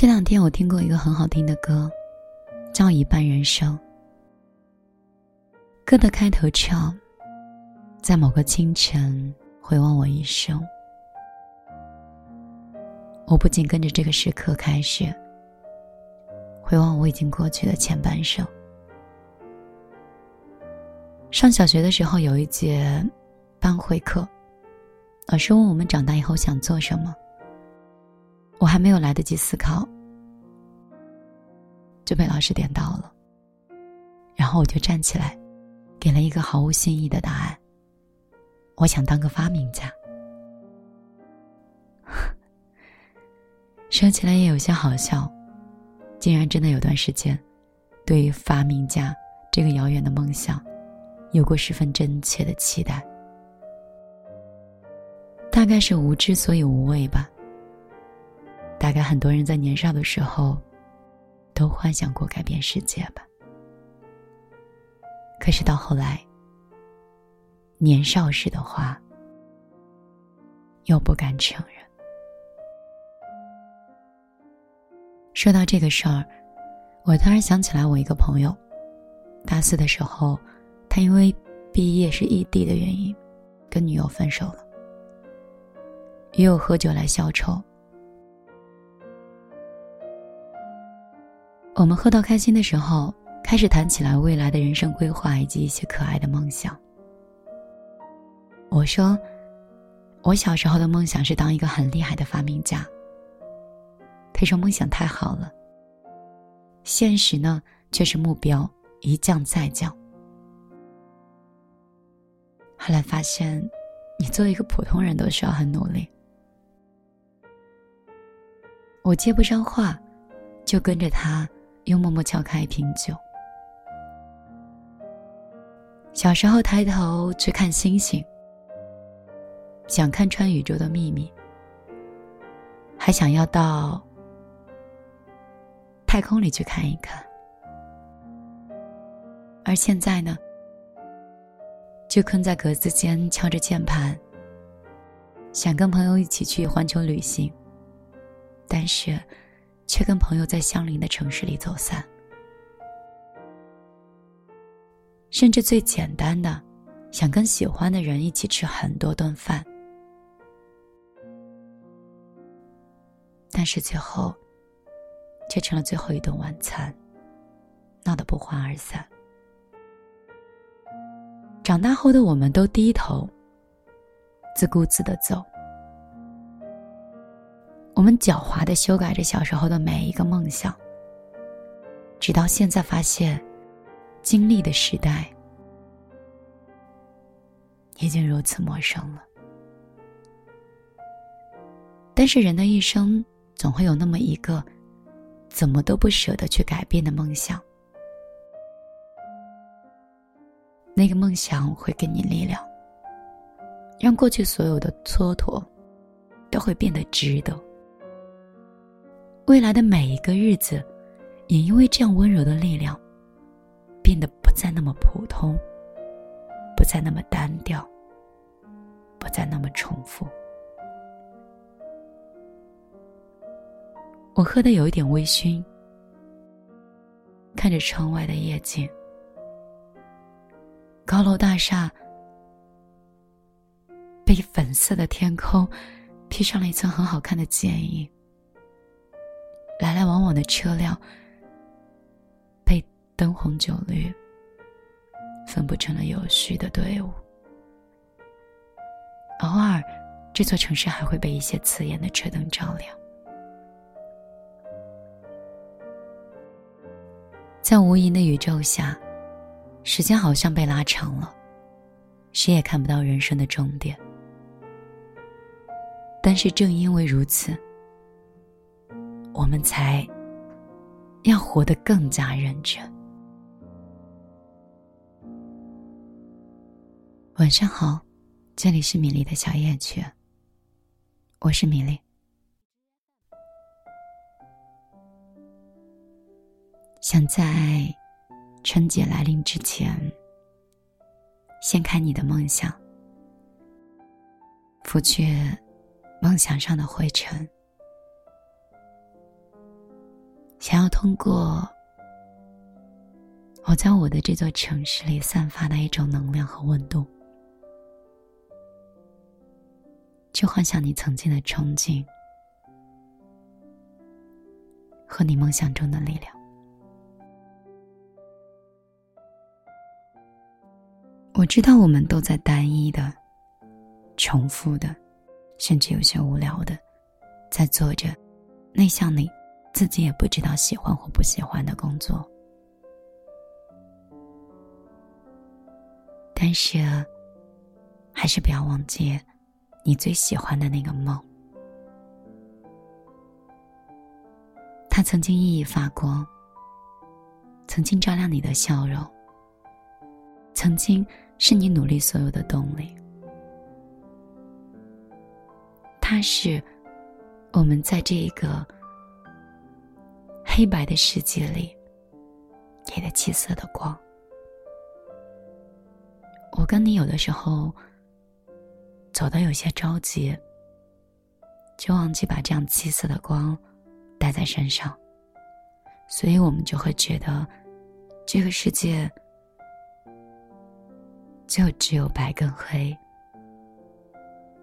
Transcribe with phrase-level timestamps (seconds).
[0.00, 1.92] 这两天我听过一个很好听的歌，
[2.72, 3.78] 叫《一半人生》。
[5.84, 6.98] 歌的开头唱
[8.00, 10.58] ：“在某个清晨，回望我一生。”
[13.28, 15.04] 我不仅跟着这个时刻开始，
[16.62, 18.42] 回望我已经过去的前半生。
[21.30, 23.06] 上小学的时候有一节
[23.58, 24.26] 班会课，
[25.26, 27.14] 老师问我们长大以后想做什么。
[28.60, 29.88] 我还没有来得及思考，
[32.04, 33.10] 就被老师点到了。
[34.36, 35.34] 然后我就站起来，
[35.98, 37.56] 给了一个毫无新意的答案。
[38.76, 39.90] 我想当个发明家。
[43.88, 45.26] 说起来也有些好笑，
[46.18, 47.38] 竟然真的有段时间，
[48.04, 49.16] 对于发明家
[49.50, 50.62] 这个遥远的梦想，
[51.32, 53.02] 有过十分真切的期待。
[55.50, 57.26] 大概是无知所以无畏吧。
[58.80, 60.56] 大概很多人在年少的时候，
[61.52, 63.22] 都幻想过改变世界吧。
[65.38, 66.18] 可是到后来，
[67.76, 68.98] 年少时的话，
[70.86, 71.76] 又不敢承认。
[75.34, 76.24] 说到这个事儿，
[77.04, 78.56] 我突然想起来，我一个朋友，
[79.44, 80.40] 大四的时候，
[80.88, 81.34] 他因为
[81.70, 83.14] 毕业是异地的原因，
[83.68, 84.64] 跟女友分手了，
[86.32, 87.62] 也有喝酒来消愁。
[91.80, 93.10] 我们喝到开心的时候，
[93.42, 96.78] 开始谈起来未来的人生规划以及一些可爱的梦想。
[98.68, 99.18] 我说，
[100.20, 102.86] 我小时候的梦想是当一个很厉害的发明家。
[104.34, 105.50] 他说梦想太好了，
[106.84, 108.70] 现实呢却是目标
[109.00, 109.90] 一降再降。
[112.76, 113.58] 后来发现，
[114.18, 116.06] 你做一个普通人都需要很努力。
[119.02, 119.98] 我接不上话，
[120.66, 121.48] 就跟着他。
[121.84, 123.14] 又默默撬开一瓶酒。
[126.12, 128.24] 小时候抬头去看星星，
[129.86, 131.32] 想看穿宇宙的秘密，
[132.98, 134.02] 还想要到
[136.06, 137.24] 太空里去看一看。
[139.64, 140.36] 而现在呢，
[142.08, 144.18] 就困在格子间敲着键盘，
[145.52, 147.52] 想跟朋友一起去环球旅行，
[148.68, 149.18] 但是。
[149.90, 152.00] 却跟朋友在相邻的城市里走散，
[155.30, 156.62] 甚至最简单的，
[157.10, 159.66] 想跟喜欢的人一起吃很多顿饭，
[163.50, 164.32] 但是最后，
[165.50, 166.94] 却成了最后一顿晚餐，
[168.04, 169.04] 闹得不欢而散。
[171.64, 173.28] 长大后的我们都低头，
[174.54, 175.44] 自顾自的走。
[178.00, 180.74] 我们狡猾的修改着小时候的每一个梦想，
[182.18, 183.38] 直到现在发现，
[184.22, 185.30] 经历的时代
[187.98, 189.22] 已经如此陌生了。
[192.14, 193.22] 但是人的一生
[193.54, 194.64] 总会有那么一个，
[195.50, 197.60] 怎么都不舍得去改变的梦想，
[200.94, 202.66] 那个梦想会给你力量，
[204.00, 205.62] 让过去所有的蹉跎
[206.50, 207.54] 都会变得值得。
[209.50, 210.80] 未来的每一个日子，
[211.48, 212.96] 也因为这样温柔的力量，
[214.00, 215.58] 变得不再那么普通，
[216.76, 217.84] 不再那么单调，
[219.18, 220.24] 不再那么重复。
[224.36, 225.60] 我喝的有一点微醺，
[227.56, 228.88] 看着窗外的夜景，
[231.04, 231.90] 高楼大厦
[234.24, 235.68] 被粉色的天空
[236.28, 238.08] 披上了一层很好看的剪影。
[239.80, 240.96] 来来往往的车辆
[242.64, 242.84] 被
[243.16, 244.12] 灯红酒绿
[245.46, 247.10] 分布成了有序的队伍。
[249.40, 249.82] 偶尔，
[250.34, 252.94] 这座城市还会被一些刺眼的车灯照亮。
[257.62, 258.98] 在无垠的宇宙下，
[259.82, 261.34] 时间好像被拉长了，
[262.32, 263.96] 谁也看不到人生的终点。
[266.22, 267.56] 但是正因为如此，
[269.40, 270.06] 我们才
[271.24, 272.78] 要活得更加认真。
[277.36, 278.04] 晚上好，
[278.54, 280.04] 这里是米粒的小夜曲，
[281.38, 281.98] 我是米粒。
[287.00, 287.42] 想在
[288.62, 289.98] 春节来临之前，
[291.62, 292.70] 掀开你的梦想，
[294.84, 295.34] 拂去
[296.20, 297.48] 梦想上的灰尘，
[300.60, 301.66] 想要通过
[303.64, 307.04] 我在我的这座城市里散发的一种能量和温度。
[310.34, 312.04] 去幻想你曾经的憧憬
[315.08, 316.32] 和你梦想中的力量。
[321.34, 323.12] 我知道我们都在单一的、
[324.16, 324.94] 重复的，
[325.58, 326.78] 甚至有些无聊的，
[327.50, 328.08] 在做着
[328.72, 329.28] 内向你
[329.72, 332.28] 自己也不知道喜欢或不喜欢的工作。
[336.34, 336.78] 但是，
[338.12, 339.18] 还是不要忘记。
[339.82, 341.18] 你最喜欢的那个梦，
[344.90, 346.26] 它曾经熠熠发光，
[347.66, 349.02] 曾经照亮你的笑容，
[350.52, 351.04] 曾经
[351.38, 352.94] 是你努力所有的动力。
[355.98, 356.62] 它是
[357.54, 358.66] 我们在这一个
[360.60, 361.74] 黑白的世界里
[362.84, 363.98] 给的七色的光。
[366.52, 367.74] 我跟你有的时候。
[369.10, 370.36] 走的有些着急，
[371.78, 373.56] 就忘记把这样七色的光
[374.18, 374.96] 带在身上，
[376.06, 377.46] 所以我们就会觉得
[378.26, 379.10] 这个世界
[381.46, 382.96] 就只有白跟黑，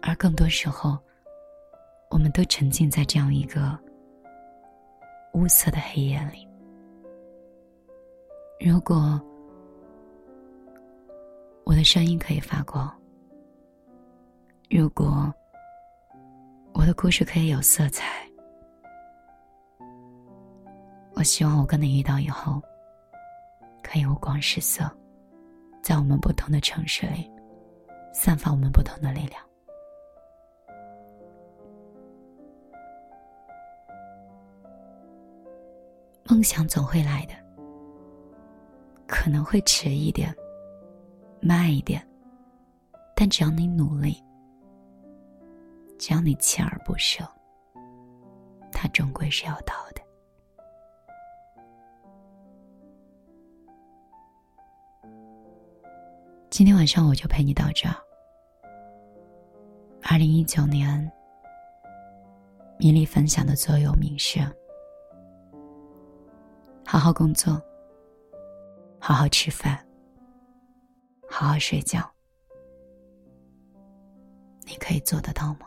[0.00, 0.96] 而更多时候，
[2.10, 3.76] 我们都沉浸在这样一个
[5.36, 6.48] 乌色的黑夜里。
[8.58, 9.20] 如果
[11.62, 12.90] 我的声音可以发光。
[14.70, 15.30] 如果
[16.72, 18.26] 我的故事可以有色彩，
[21.12, 22.62] 我希望我跟你遇到以后，
[23.82, 24.90] 可以五光十色，
[25.82, 27.30] 在我们不同的城市里，
[28.14, 29.42] 散发我们不同的力量。
[36.28, 37.34] 梦想总会来的，
[39.06, 40.34] 可能会迟一点，
[41.40, 42.04] 慢一点，
[43.14, 44.22] 但只要你努力。
[45.98, 47.26] 只要你锲而不舍，
[48.70, 50.02] 它终归是要到的。
[56.50, 57.96] 今天晚上我就陪你到这儿。
[60.02, 61.10] 二零一九年，
[62.78, 64.40] 米粒分享的座右铭是：
[66.86, 67.60] 好好工作，
[69.00, 69.76] 好好吃饭，
[71.28, 72.00] 好好睡觉。
[74.64, 75.66] 你可以做得到吗？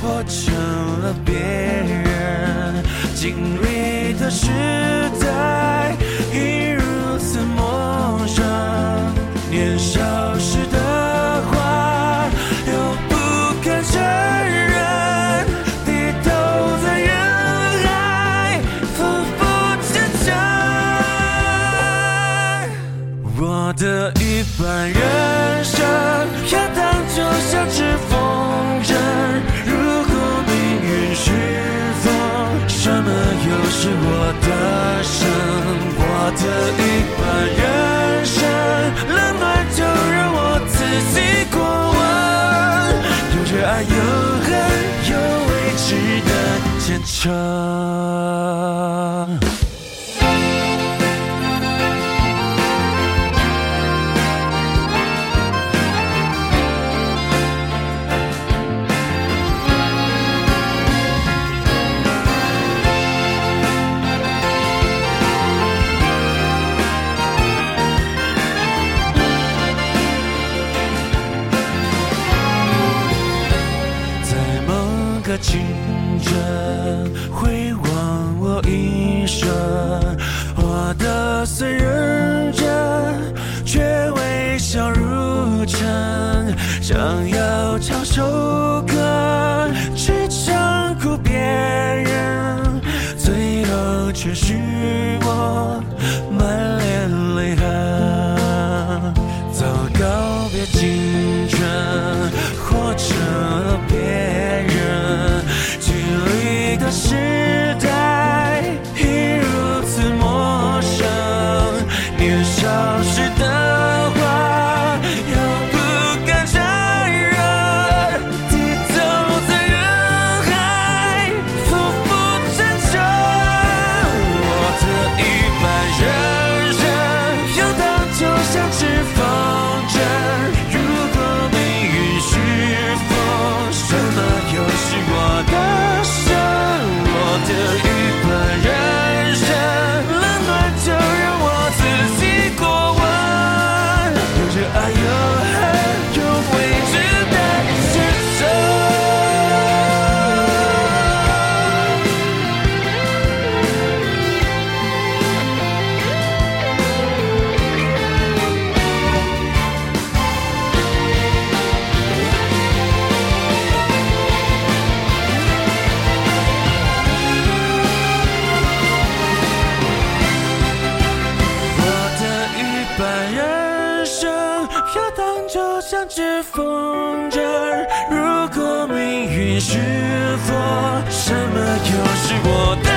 [0.00, 0.54] 活成
[1.02, 2.82] 了别人
[3.14, 4.48] 经历的时
[5.20, 5.94] 代，
[6.32, 8.42] 已如此陌生。
[9.50, 10.00] 年少
[10.38, 10.78] 时的
[11.50, 12.30] 话，
[12.66, 12.72] 又
[13.10, 13.14] 不
[13.62, 15.44] 敢承认，
[15.84, 15.88] 低
[16.24, 16.30] 头
[16.82, 17.10] 在人
[17.84, 18.58] 海，
[18.94, 18.98] 浮
[19.36, 19.38] 浮
[19.92, 19.92] 沉
[20.24, 20.26] 沉。
[23.36, 23.42] 我
[23.76, 24.98] 的一半人
[25.62, 25.78] 生，
[26.52, 26.80] 要当
[27.14, 27.16] 就
[27.50, 27.78] 像只
[28.08, 28.10] 风
[28.82, 28.90] 筝。
[33.82, 33.96] 是我
[34.42, 34.48] 的
[35.02, 35.24] 生，
[35.96, 36.02] 我
[36.36, 36.42] 的
[36.76, 36.78] 一
[37.16, 37.20] 半
[37.56, 37.60] 人
[38.26, 38.36] 生，
[39.08, 39.42] 冷暖
[39.74, 39.80] 就
[40.12, 40.76] 让我自
[41.14, 41.16] 己
[41.50, 41.56] 过
[41.96, 41.98] 问，
[43.32, 43.88] 有热爱，有
[44.44, 44.52] 恨，
[45.08, 45.12] 有
[45.48, 45.88] 未知
[46.28, 46.30] 的
[46.78, 47.32] 坚强。
[179.60, 179.76] 是
[180.46, 180.54] 否，
[181.10, 182.48] 什么又是我
[182.82, 182.89] 的